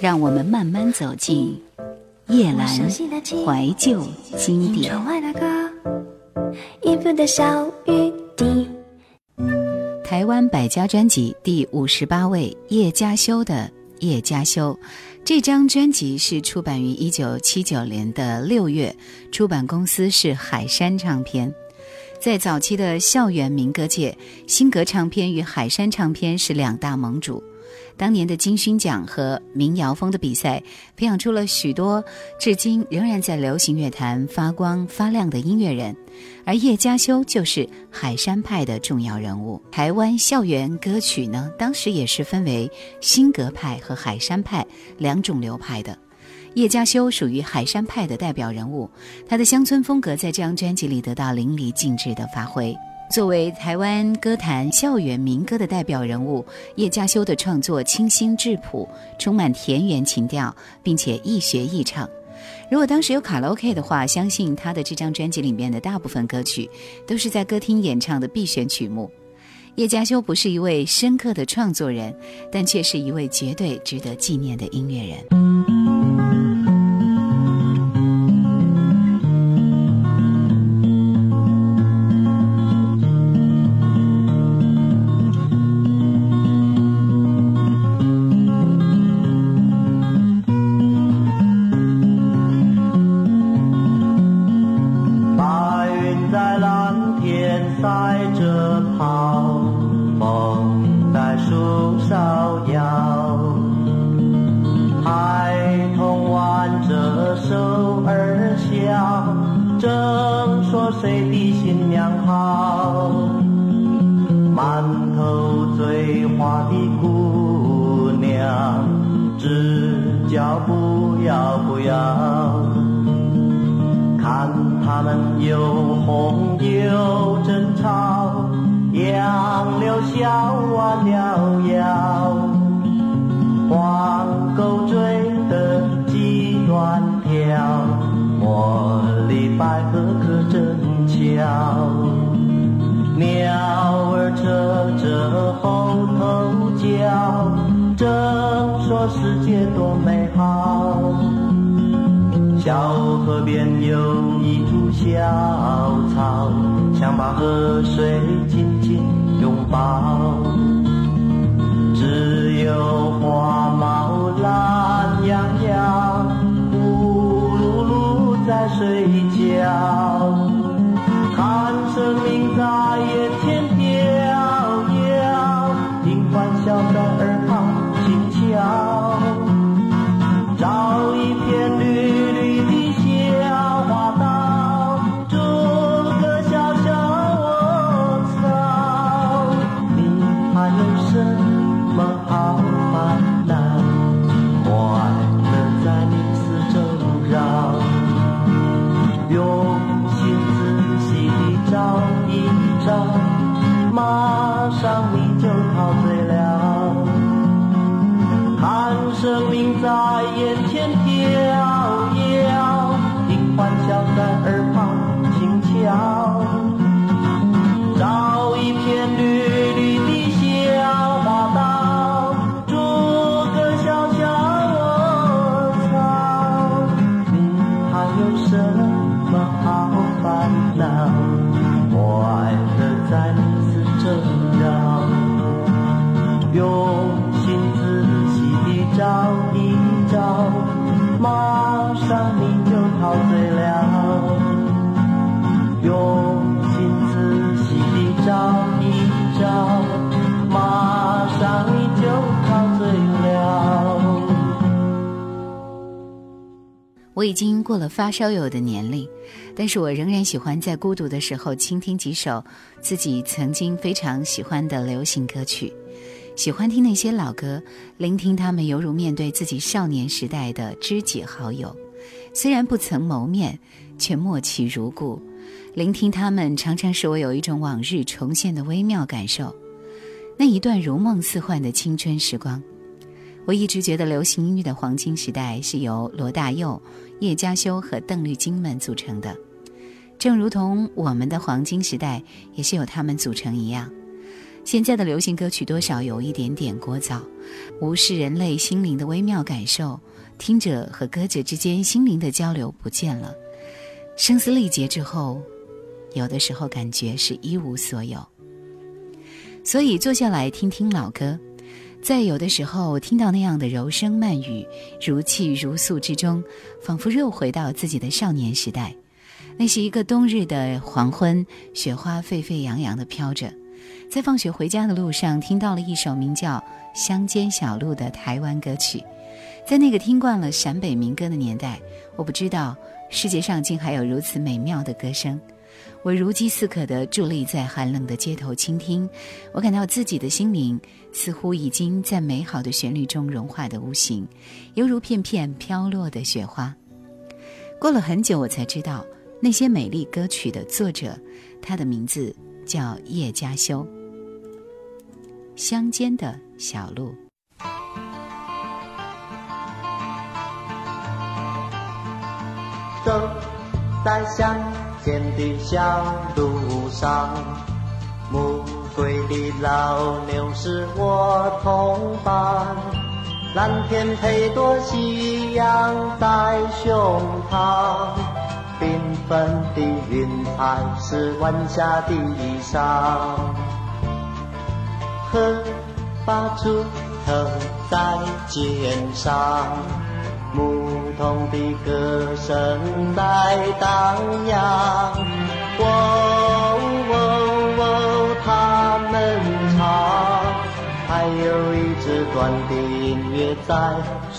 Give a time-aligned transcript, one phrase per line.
[0.00, 1.60] 让我们慢慢走进
[2.28, 4.94] 叶阑怀旧经典。
[10.04, 13.70] 台湾百家专辑第五十八位叶嘉修的
[14.06, 14.78] 《叶嘉修》，
[15.24, 18.94] 这张专辑是出版于一九七九年的六月，
[19.32, 21.52] 出版公司是海山唱片。
[22.20, 27.42] 在早期的校园民歌界，新格唱片与海山唱片是两大盟主。
[27.98, 30.62] 当年的金勋奖和民谣风的比赛，
[30.96, 32.02] 培养出了许多
[32.38, 35.94] 至今仍然在流行乐坛发光发亮的音乐人，
[36.44, 39.60] 而叶嘉修就是海山派的重要人物。
[39.72, 44.64] 台湾校园歌曲呢，当时也是分为新格派和海山派
[44.96, 45.98] 两种流派的。
[46.54, 48.88] 叶嘉修属于海山派的代表人物，
[49.28, 52.74] 他的乡村风格在这张专辑里得到淋漓尽致的发挥。
[53.10, 56.44] 作为台湾歌坛校园民歌的代表人物，
[56.76, 58.86] 叶嘉修的创作清新质朴，
[59.18, 62.08] 充满田园情调，并且易学易唱。
[62.70, 66.68] 如果当时有卡拉 OK 的话，相信他的这张专辑里面的大部分歌曲
[67.06, 69.10] 都是在歌厅演唱的必选曲目。
[69.76, 72.14] 叶嘉修不是一位深刻的创作人，
[72.52, 75.47] 但却是一位绝对值得纪念的音乐人。
[97.20, 99.60] 天晒着跑，
[100.18, 102.80] 风在树梢摇，
[105.04, 105.54] 孩
[105.96, 109.34] 童挽着手儿笑，
[109.78, 113.10] 正说谁的新娘好，
[114.54, 114.84] 满
[115.16, 118.84] 头醉花的姑娘，
[119.38, 122.37] 只叫不要不要。
[124.98, 125.60] 他们有
[126.04, 128.50] 红有争吵，
[128.92, 132.36] 杨柳笑弯了腰，
[133.70, 134.98] 黄狗追
[135.48, 137.86] 得鸡乱跳，
[138.42, 141.46] 茉莉百合可真俏，
[143.16, 143.54] 鸟
[144.10, 144.42] 儿扯
[145.00, 147.52] 着后头叫，
[147.96, 148.04] 正
[148.82, 151.14] 说世界多美好。
[152.58, 152.74] 小
[153.24, 154.77] 河边有一株。
[154.98, 155.06] 小
[156.12, 156.50] 草，
[156.92, 159.00] 想把河水紧紧
[159.40, 160.34] 拥抱。
[161.94, 166.26] 只有花猫懒洋洋，
[166.72, 166.76] 呼
[167.58, 169.62] 噜噜在睡觉，
[171.36, 172.64] 看生命在
[245.82, 245.92] 用
[246.62, 246.72] 心
[247.12, 247.14] 仔
[247.64, 247.96] 细的
[248.26, 248.30] 找
[248.80, 248.84] 一
[249.40, 249.42] 找
[250.48, 251.42] 马上
[251.72, 252.02] 你就
[252.46, 252.48] 陶
[252.78, 253.26] 醉了。
[257.14, 259.08] 我已经过了发烧友的年龄，
[259.56, 262.44] 但是我仍然喜欢在孤独的时候倾听几首
[262.80, 265.72] 自己曾经非常喜欢的流行歌曲，
[266.36, 267.60] 喜欢听那些老歌，
[267.96, 271.74] 聆听他们犹如面对自己少年时代的知己好友，
[272.40, 273.58] 虽然不曾谋面，
[273.98, 275.20] 却默契如故。
[275.74, 279.52] 聆听他们，常常使我有一种往日重现的微妙感受，
[280.36, 282.62] 那一段如梦似幻的青春时光。
[283.44, 286.80] 我一直觉得流行音乐的黄金时代是由罗大佑、
[287.18, 289.36] 叶嘉修和邓丽君们组成的，
[290.16, 292.22] 正如同我们的黄金时代
[292.54, 293.90] 也是由他们组成一样。
[294.64, 297.20] 现在的流行歌曲多少有一点点聒噪，
[297.80, 299.98] 无视人类心灵的微妙感受，
[300.38, 303.34] 听者和歌者之间心灵的交流不见了。
[304.16, 305.42] 声嘶力竭之后，
[306.14, 308.24] 有的时候感觉是一无所有。
[309.64, 311.38] 所以坐下来听听老歌，
[312.00, 314.66] 在有的时候听到那样的柔声慢语，
[315.04, 316.42] 如泣如诉之中，
[316.80, 318.94] 仿佛又回到自己的少年时代。
[319.58, 321.44] 那是一个冬日的黄昏，
[321.74, 323.52] 雪花沸沸扬扬的飘着。
[324.10, 326.56] 在放学回家的路上，听到了一首名叫
[326.94, 329.02] 《乡间小路》的台湾歌曲。
[329.68, 331.78] 在那个听惯了陕北民歌的年代，
[332.16, 332.74] 我不知道
[333.10, 335.38] 世界上竟还有如此美妙的歌声。
[336.02, 339.06] 我如饥似渴地伫立在寒冷的街头倾听，
[339.52, 340.80] 我感到自己的心灵
[341.12, 344.26] 似乎已经在美好的旋律中融化的无形，
[344.72, 346.74] 犹如片片飘落的雪花。
[347.78, 349.04] 过了很久，我才知道。
[349.38, 351.14] 那些美丽歌曲的作者，
[351.60, 352.34] 他的名字
[352.64, 353.86] 叫叶嘉修。
[355.56, 357.14] 乡间的小路，
[363.08, 363.18] 走
[364.04, 364.54] 在乡
[365.02, 366.04] 间的小
[366.36, 367.30] 路上，
[368.30, 368.62] 暮
[368.94, 372.76] 归的老牛是我同伴，
[373.54, 378.10] 蓝天配朵夕阳在胸膛。
[378.78, 382.78] 缤纷的云彩是晚霞的衣裳，
[385.32, 385.62] 鹤
[386.26, 386.84] 发出
[387.24, 387.32] 头
[387.90, 388.18] 在
[388.48, 389.66] 肩上，
[391.18, 393.22] 童的歌声在
[393.80, 394.16] 荡
[394.46, 395.12] 漾。
[395.80, 395.82] 喔
[397.10, 397.12] 喔
[397.76, 397.82] 喔，
[398.46, 398.48] 他
[399.10, 399.14] 们
[399.76, 399.78] 唱，
[401.08, 402.36] 还有一支短
[402.68, 402.70] 笛
[403.10, 403.36] 音乐
[403.66, 403.74] 在
[404.32, 404.38] 吹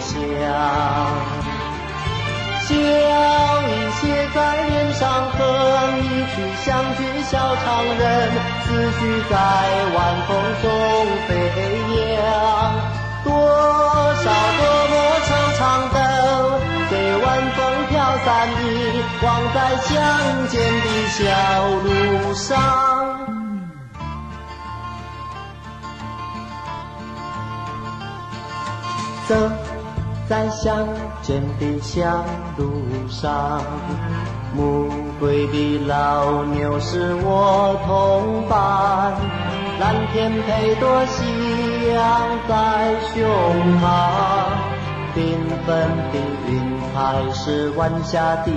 [0.00, 0.10] 响。
[2.64, 4.02] 笑意写
[4.34, 5.02] 在脸上，
[5.36, 5.38] 哼
[6.00, 6.34] 一曲
[6.64, 6.66] 乡
[6.96, 8.02] 居小唱人，
[8.62, 8.66] 思
[8.98, 9.32] 绪在
[9.94, 10.30] 晚风
[10.62, 10.64] 中
[11.28, 11.30] 飞
[12.14, 12.16] 扬。
[13.22, 14.92] 多少多么
[15.26, 15.60] 长长
[15.92, 15.96] 的，
[17.34, 18.60] 晚风飘散的，
[19.26, 19.92] 望在乡
[20.46, 21.18] 间的小
[21.82, 22.62] 路上。
[29.26, 29.34] 走。
[30.26, 30.88] 在乡
[31.20, 32.24] 间的小
[32.56, 33.60] 路上，
[34.54, 34.88] 暮
[35.20, 39.12] 归的老牛是我同伴，
[39.80, 41.24] 蓝天配朵夕
[41.92, 43.28] 阳在胸
[43.82, 43.82] 膛，
[45.14, 45.36] 缤
[45.66, 46.14] 纷的
[46.48, 48.52] 云还是晚霞的。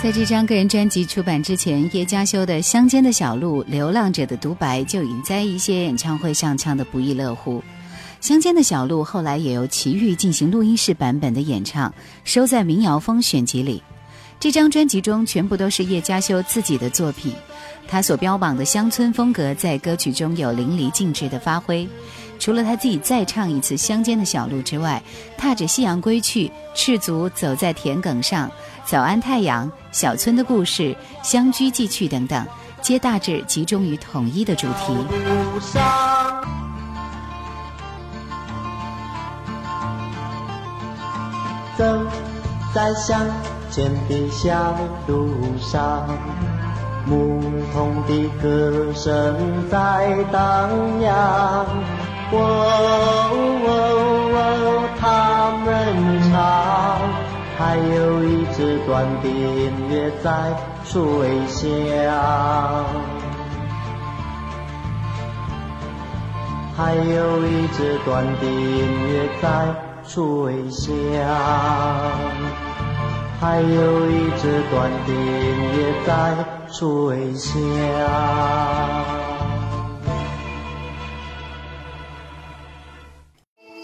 [0.00, 7.58] 在这张个人专辑出版之前，叶嘉修的《乡间的小路》《流浪者的独白》就已在一些演唱会上唱得不亦乐乎。
[8.20, 13.82] 《乡间的小路》后来也由齐豫进行录音室版本的演唱，收在《民谣风》选集里。
[14.42, 17.32] 这张专辑中全部都是叶嘉修自己的作品，
[17.86, 21.88] 他所标榜的乡村风格在歌曲中有淋漓尽致的发挥。
[22.40, 25.00] 除了他自己再唱一次《乡间的小路》之外，
[25.38, 28.50] 踏着夕阳归去，赤足走在田埂上。
[28.84, 30.92] 早安，太阳，小村的故事，
[31.22, 32.44] 乡居寄去等等，
[32.80, 34.92] 皆大致集中于统一的主题。
[41.78, 42.04] 走
[42.74, 43.24] 在乡
[43.72, 44.76] 间的小
[45.06, 46.06] 路上，
[47.06, 47.40] 牧
[47.72, 49.34] 童的歌声
[49.70, 50.68] 在荡
[51.00, 51.66] 漾。
[52.30, 52.36] 哦
[53.64, 53.68] 哦
[54.36, 55.02] 哦，他
[55.64, 55.66] 们
[56.30, 56.32] 唱。
[57.58, 60.30] 还有一支短笛音乐在
[60.84, 61.00] 吹
[61.46, 61.64] 响，
[66.76, 69.48] 还有一支短笛音乐在
[70.06, 70.90] 吹响，
[73.42, 77.52] 还有一支短笛也在吹响。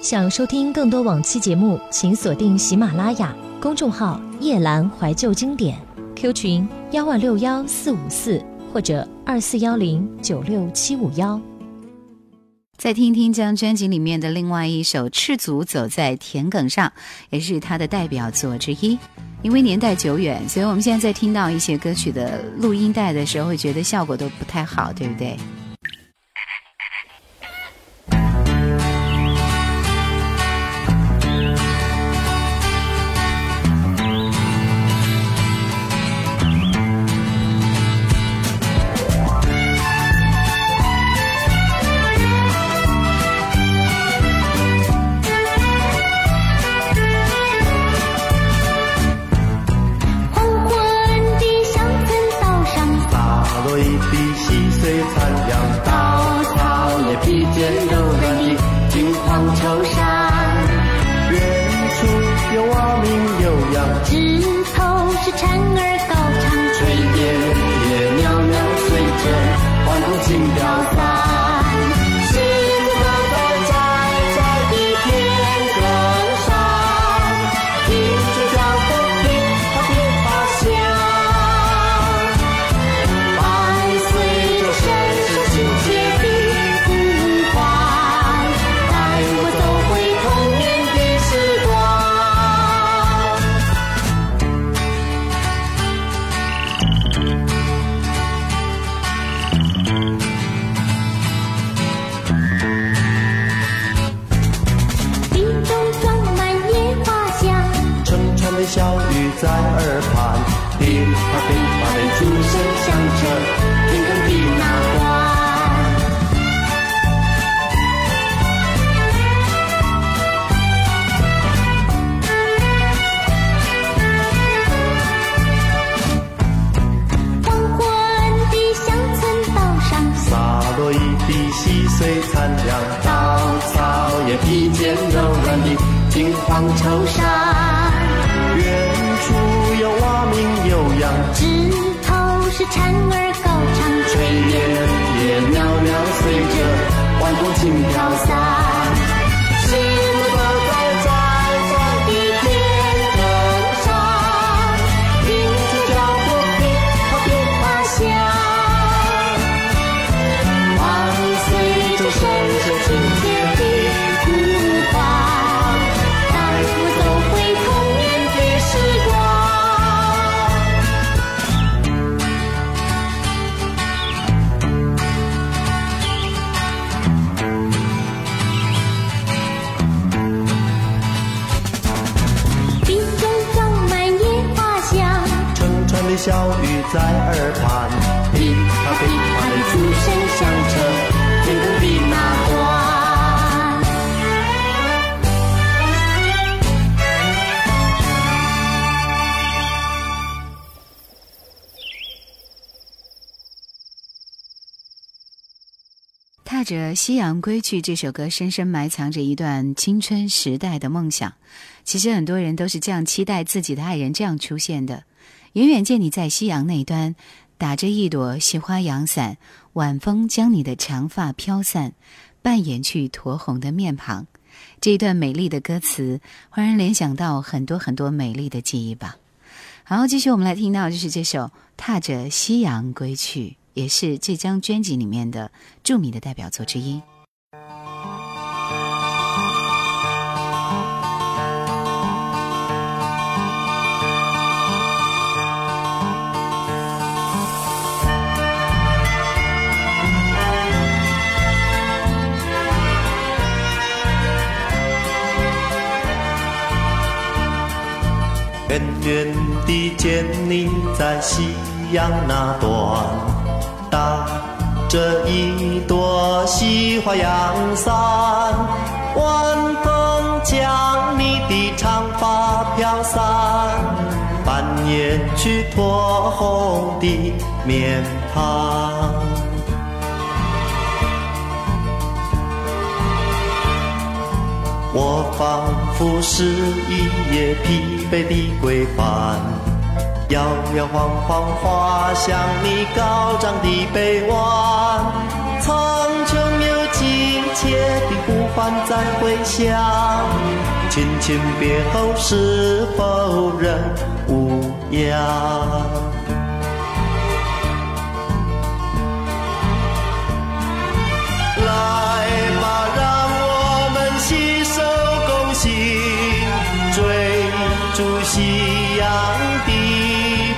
[0.01, 5.77] 想收听更多往期节目，请锁定喜马拉雅公众号“夜阑怀旧经典
[6.15, 8.41] ”，Q 群幺二六幺四五四
[8.73, 11.41] 或者二四幺零九六七五幺。
[12.77, 16.87] 再听听这张专辑里面的另外一首《赤足走在田埂上》，
[17.31, 18.97] 也是他的代表作之一。
[19.43, 25.37] 因为年代久远，所以我们现在在听到一些歌曲的录音带的时候，会觉得效果都不太好，对不对？
[136.19, 137.25] 愁山，
[138.57, 138.63] 远
[139.23, 139.27] 处
[139.81, 140.37] 有蛙鸣
[140.69, 141.45] 悠扬，枝
[142.03, 142.07] 头
[142.51, 143.47] 是蝉儿高
[143.79, 144.13] 唱，炊
[144.51, 144.53] 烟
[145.23, 146.55] 也袅袅随着
[147.21, 147.95] 晚风轻飘
[148.27, 148.68] 散。
[186.29, 187.89] 小雨在耳畔，
[188.35, 189.01] 噼啪噼
[189.33, 190.05] 啪的鼓声
[190.37, 190.73] 响彻
[191.43, 192.15] 天空的那
[192.51, 192.53] 端。
[206.45, 211.33] 踏着夕阳归去，这首歌深深埋藏着一段青春时代的梦想。
[211.85, 215.05] 其实很多人都是这样期待自己的爱人这样出现的。
[215.55, 217.15] 远远见你在夕阳那端，
[217.57, 219.39] 打着一朵细花阳伞，
[219.73, 221.95] 晚风将你的长发飘散，
[222.43, 224.27] 扮演去酡红的面庞。
[224.81, 226.21] 这一段美丽的歌词，
[226.55, 229.17] 让人联想到很多很多美丽的记忆吧。
[229.85, 231.45] 好，继续我们来听到就是这首
[231.77, 235.51] 《踏着夕阳归去》，也是这张专辑里面的
[235.83, 237.01] 著名的代表作之一。
[259.09, 259.27] 远
[259.67, 261.55] 地见你在夕
[261.93, 263.07] 阳那端，
[263.91, 264.27] 打
[264.87, 267.95] 着一朵细花阳伞，
[269.17, 273.19] 晚风将你的长发飘散，
[274.45, 275.81] 扮演去酡
[276.31, 277.33] 红的
[277.65, 279.38] 面庞。
[284.95, 287.05] 我仿佛是一
[287.35, 289.37] 叶疲惫的归帆，
[290.31, 290.43] 摇
[290.75, 294.39] 摇晃晃划向你高涨的臂弯，
[295.61, 296.35] 苍穹
[296.67, 297.77] 有亲切
[298.09, 299.79] 的呼唤在回响，
[300.89, 303.79] 亲亲别后是否仍
[304.27, 305.19] 无恙？
[319.67, 319.71] 的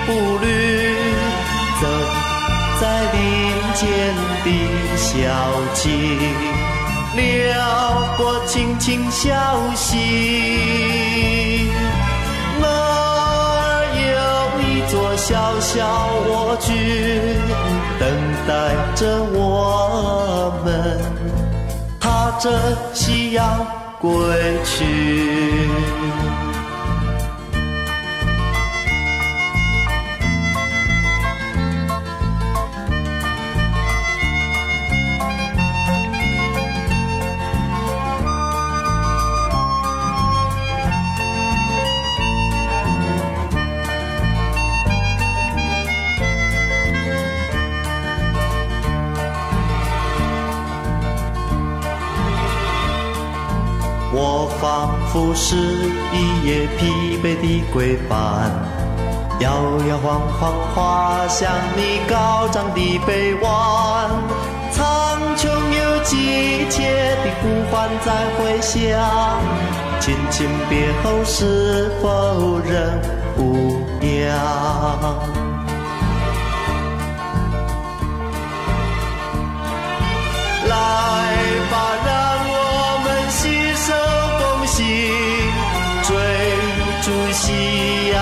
[0.07, 0.45] 步履
[1.81, 1.83] 走
[2.81, 3.19] 在林
[3.75, 3.85] 间
[4.45, 4.47] 的
[4.97, 5.09] 小
[5.75, 5.83] 径
[7.17, 7.19] 撩
[8.17, 9.29] 过青青小
[9.75, 11.71] 溪，
[12.61, 15.79] 那儿有一座小小
[16.29, 16.69] 蜗居，
[17.99, 18.03] 等
[18.47, 18.51] 待
[18.95, 19.01] 着
[19.33, 20.69] 我们
[21.99, 22.45] 踏着
[22.95, 23.67] 夕阳
[24.01, 24.09] 归
[24.65, 25.69] 去。
[55.21, 58.51] 不是一夜疲惫的归帆，
[59.39, 59.53] 摇
[59.87, 61.47] 摇晃晃滑向
[61.77, 64.11] 你高涨的臂弯，
[64.73, 68.81] 苍穹有急切的呼唤在回响，
[70.01, 72.99] 亲亲别后是否仍
[73.37, 74.35] 无恙？
[80.67, 80.73] 来
[81.71, 81.75] 吧，
[82.07, 82.30] 让
[87.43, 87.47] 夕
[88.13, 88.21] 阳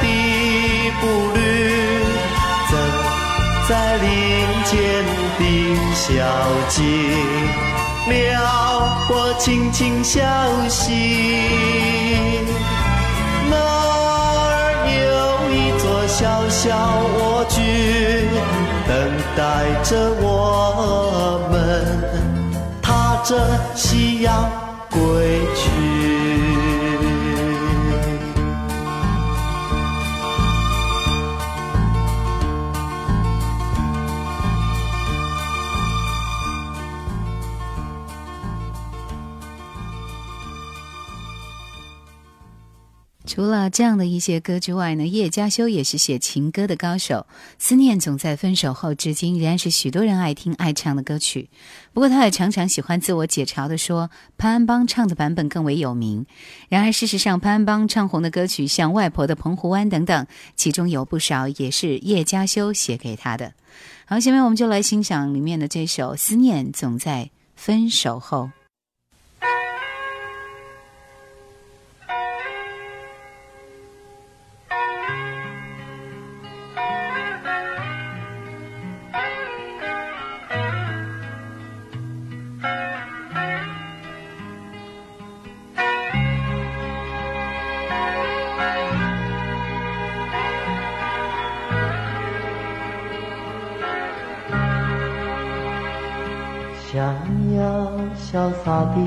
[0.00, 0.06] 的
[1.00, 1.02] 步
[1.34, 1.36] 履，
[2.70, 2.72] 走
[3.68, 4.06] 在林
[4.64, 4.72] 间
[5.36, 5.40] 的
[5.92, 6.06] 小
[6.68, 6.80] 径，
[8.08, 8.14] 撩
[9.08, 10.20] 拨轻轻小
[10.68, 10.78] 溪。
[13.50, 16.62] 那儿有一座小小
[17.18, 17.58] 蜗居，
[18.86, 18.90] 等
[19.36, 19.42] 待
[19.82, 19.90] 着
[20.20, 21.52] 我们
[22.80, 23.28] 踏着
[23.74, 24.48] 夕阳
[24.88, 25.00] 归
[25.56, 26.51] 去。
[43.62, 47.26] 了这样的一些歌之外呢，叶嘉修也是写情歌的高手。
[47.58, 51.48] 思念总在分手后，至今仍然是许多人爱听爱唱的歌曲。
[51.92, 56.26] 不过，他也常常喜欢自我解嘲的说，潘安邦唱的版本更为有名。
[56.68, 60.26] 然而，事实上，潘安邦唱红的歌曲像《外婆的澎湖湾》等等，
[60.56, 63.52] 其中有不少也是叶嘉修写给他的。
[64.04, 68.50] 好，下面我们就来欣赏里面的这首《思念总在分手后》。
[98.32, 99.06] 潇洒地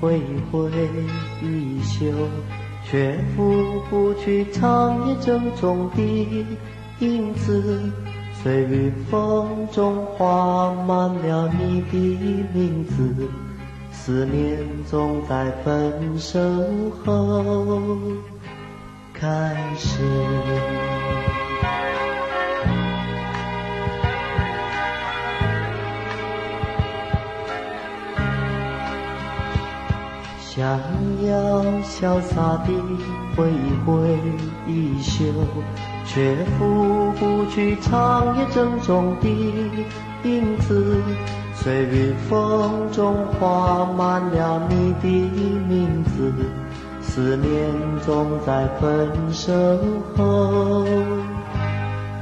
[0.00, 0.20] 挥
[0.52, 0.70] 挥
[1.42, 2.12] 衣袖，
[2.84, 6.46] 却拂不去长夜郑重的
[6.98, 7.80] 影子。
[8.42, 11.96] 随雨风中画满了你的
[12.52, 13.28] 名字，
[13.90, 16.38] 思念总在分手
[17.04, 17.98] 后
[19.14, 20.00] 开始。
[31.30, 32.72] 要潇洒地
[33.36, 33.92] 挥一挥
[34.66, 35.24] 衣袖，
[36.04, 39.28] 却拂不去长夜郑重的
[40.24, 41.00] 影子。
[41.54, 45.06] 随风中画满了你的
[45.68, 46.32] 名字，
[47.00, 47.48] 思念
[48.04, 49.52] 总在分手
[50.16, 50.84] 后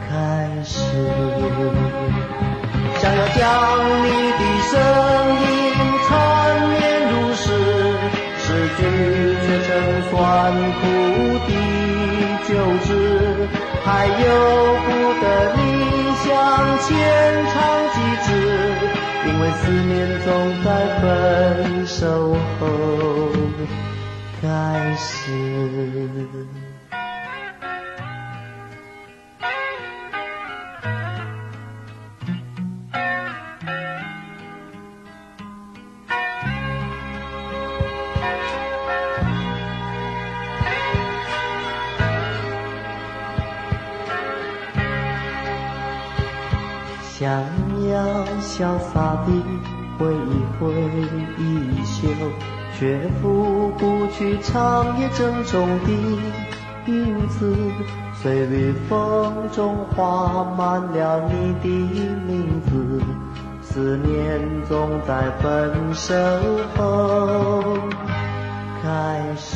[0.08, 0.82] 开始。
[2.96, 3.42] 想要将
[4.02, 4.72] 你的声
[5.42, 5.47] 音
[9.48, 9.68] 句却成
[10.10, 10.12] 酸
[10.78, 10.84] 苦
[11.48, 11.50] 的
[12.46, 12.52] 酒
[12.84, 12.88] 汁，
[13.82, 14.12] 还由
[14.84, 14.86] 不
[15.22, 15.24] 得
[15.56, 15.58] 你
[16.22, 16.28] 向
[16.80, 16.86] 前
[17.46, 17.56] 唱
[17.94, 18.28] 几支，
[19.26, 20.28] 因为思念总
[20.62, 20.68] 在
[21.00, 21.02] 分
[21.86, 21.96] 手
[22.60, 22.62] 后
[24.42, 24.46] 开
[24.98, 25.32] 始。
[49.98, 50.72] 挥一挥
[51.38, 52.08] 衣袖，
[52.78, 55.90] 却拂不去长夜郑重的
[56.86, 57.56] 影子。
[58.20, 61.68] 随微风中画满了你的
[62.26, 63.00] 名字，
[63.62, 66.14] 思念总在分手
[66.76, 67.78] 后
[68.82, 68.88] 开
[69.36, 69.54] 始。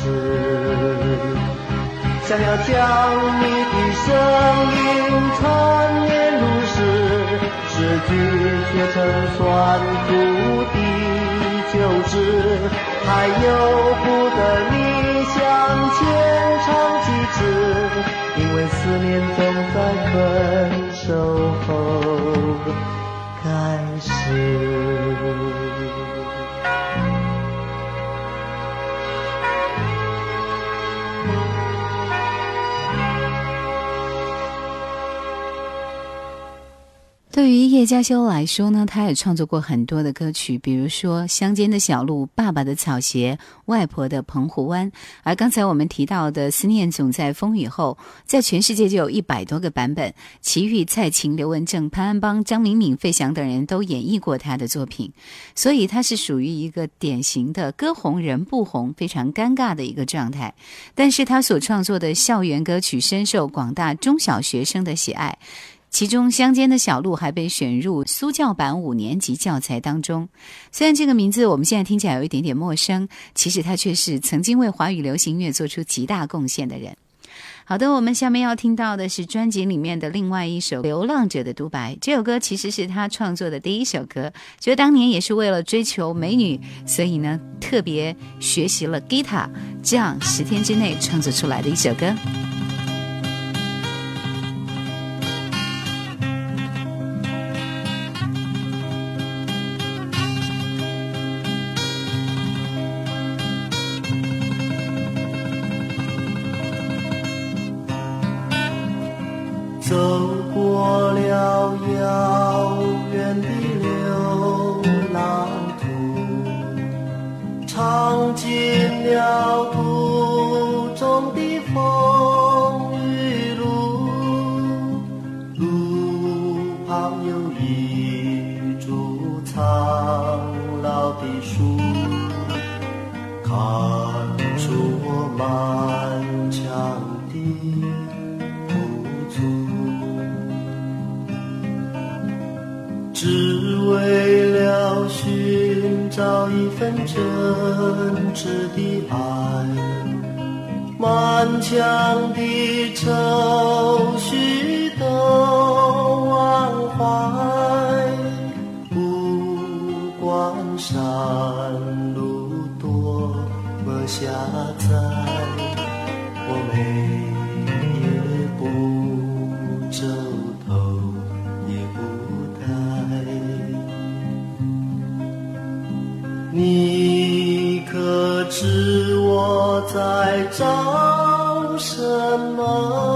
[2.23, 2.69] 想要将
[3.39, 3.75] 你的
[4.05, 4.05] 声
[4.79, 4.81] 音
[5.39, 5.41] 传
[7.69, 8.11] 室，诗句
[8.71, 8.95] 却成
[9.35, 9.39] 酸
[10.07, 10.09] 楚
[10.73, 10.75] 的
[11.73, 11.75] 酒
[12.07, 12.13] 汁，
[13.05, 13.33] 还有
[14.03, 14.37] 不得
[14.71, 14.75] 你
[15.25, 15.37] 向
[15.95, 15.99] 前
[16.65, 16.67] 唱
[17.03, 17.39] 几支，
[18.37, 19.39] 因为思念总
[19.73, 19.75] 在
[20.11, 20.13] 分
[20.93, 21.01] 手
[21.67, 21.69] 后
[23.43, 23.45] 开
[23.99, 24.07] 始。
[37.33, 44.91] 对于叶嘉修来说呢，他也创作过很多的歌曲，比如说《乡间的小路》《爸爸的草鞋》《外婆的澎湖湾》，
[45.23, 50.13] 而刚才我们提到的《思念总在风雨后》，在全世界就有一百多个版本。
[50.41, 55.11] 齐豫、蔡琴、刘文正、潘安邦、张敏敏、费翔等人都演绎过他的作品，
[55.55, 60.53] 所以他是属于一个典型的歌红人不红、非常尴尬的一个状态。
[60.93, 65.35] 但是他所创作的校园歌曲深受广大中小学生的喜爱。
[65.93, 70.27] 其中，《乡间的小路》还被选入苏教版五年级教材当中。
[70.71, 76.97] 虽然这个名字我们现在听起来有一点点陌生，其实他却是曾经为华语流行乐做出极大贡献的人。
[77.65, 81.93] 好的，我们下面要听到的是专辑里面的另外一首《流浪者的独白》。
[82.01, 89.47] 这首歌其实是他创作的第一首歌，觉得当年也是为了追求美女，所以呢特别学习了吉他，
[89.83, 92.11] 这样十天之内创作出来的一首歌。
[143.23, 147.15] 只为了寻找一份真
[148.35, 149.15] 挚的爱，
[150.99, 151.07] 满
[151.61, 155.05] 腔的愁绪都
[156.25, 156.99] 忘怀。
[158.89, 160.93] 不管山
[162.13, 163.33] 路多
[163.85, 164.27] 么狭
[164.79, 164.89] 窄，
[166.49, 166.75] 我每
[179.93, 182.01] 在找什
[182.57, 183.12] 么？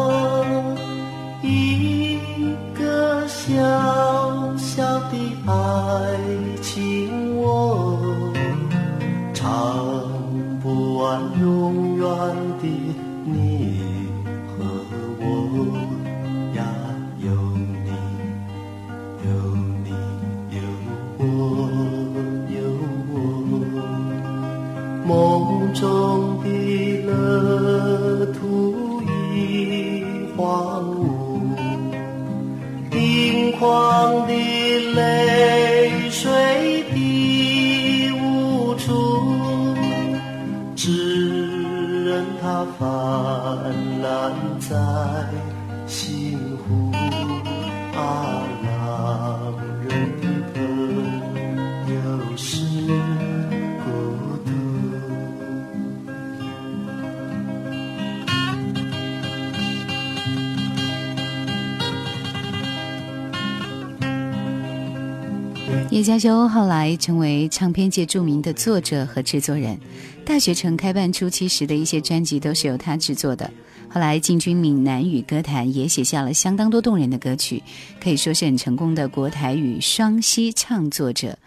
[65.98, 69.76] 叶嘉修后来成为唱片界著名的作者和制作人。
[70.24, 73.52] 大学城开办初期时的一些专辑都是由他制作的。
[73.90, 77.64] 后来进军闽南语歌坛，也写下了相当多动人的歌曲，
[78.00, 81.40] 可以说是很成功的国台语双栖唱作者。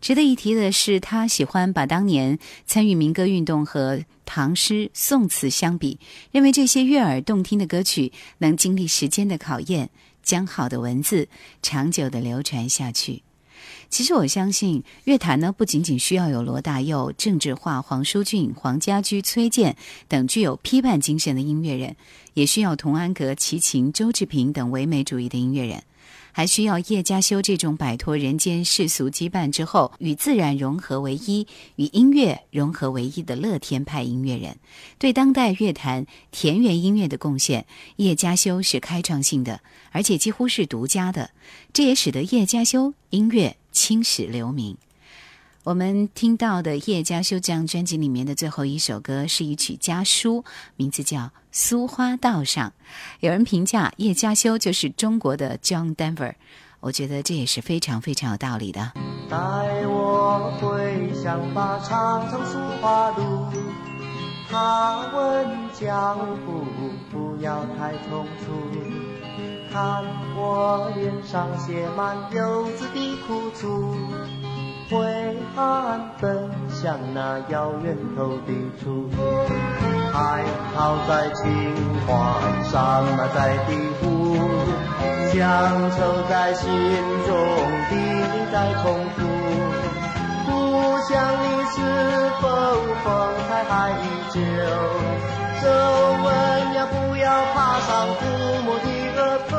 [0.00, 5.98] 值得一提的是，他喜欢把当年参与民歌运动和唐诗宋词相比，
[6.32, 9.90] 认为这些悦耳动听的歌曲能经历时间的考验，
[10.22, 11.28] 将好的文字
[11.60, 13.22] 长久地流传下去。
[13.90, 19.76] 其实我相信，乐坛呢不仅仅需要有罗大佑、郑智化、黄舒骏、黄家驹、崔健
[20.08, 21.96] 等具有批判精神的音乐人，
[22.34, 25.82] 也需要童安格、齐秦、周志平等唯美主义的音乐人，
[26.32, 34.56] 还需要叶家修这种摆脱人间世俗羁绊之后，与自然融合为一、与音乐融合为一的乐天派音乐人。
[34.98, 37.66] 对当代乐坛田园音乐的贡献，
[37.96, 41.30] 叶家修是开创性的，而且几乎是独家的。
[41.72, 44.76] 这也使得叶家修音乐青史留名。
[45.68, 50.42] 我们听到的叶嘉修这张专辑里面的最后一首歌是一曲家书，
[50.76, 51.18] 名字叫
[51.52, 52.70] 《苏花道上》。
[53.20, 56.32] 有人评价叶嘉修就是中国的 John Denver，
[56.80, 58.92] 我觉得这也是非常非常有道理的。
[59.28, 59.36] 带
[59.86, 63.52] 我回乡吧，长城苏花路。
[64.50, 65.46] 他问
[65.78, 66.64] 江湖，
[67.12, 68.54] 不要太匆促。
[69.70, 70.02] 看看
[70.34, 73.94] 我脸上写满游子的苦楚，
[74.90, 74.96] 挥
[75.54, 79.10] 汗奔向那遥远头的处。
[80.10, 80.42] 海
[80.74, 81.74] 涛在青
[82.06, 84.36] 黄上啊在低呼，
[85.30, 85.98] 乡愁
[86.30, 86.66] 在心
[87.26, 87.36] 中
[87.90, 89.16] 叮咛在重复。
[90.46, 90.50] 故
[91.06, 91.76] 乡你是
[92.40, 92.48] 否
[93.04, 93.06] 风
[93.48, 93.92] 采还依
[94.32, 94.40] 旧？
[95.60, 95.64] 皱
[96.24, 96.26] 纹
[96.74, 98.22] 呀不要爬上父
[98.64, 99.18] 母的额
[99.50, 99.52] 头。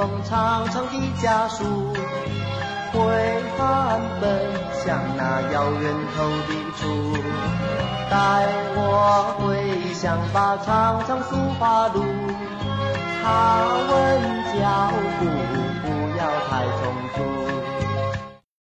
[0.00, 1.92] 封长长的家书，
[2.90, 2.98] 挥
[3.58, 4.40] 汗奔
[4.72, 6.82] 向那遥远头的处，
[8.08, 12.02] 带我回乡吧，长长苏花路。
[13.22, 13.60] 他
[13.90, 13.92] 问
[14.54, 14.58] 脚
[15.18, 15.20] 步
[15.82, 15.86] 不
[16.16, 16.80] 要太匆
[17.14, 17.59] 促。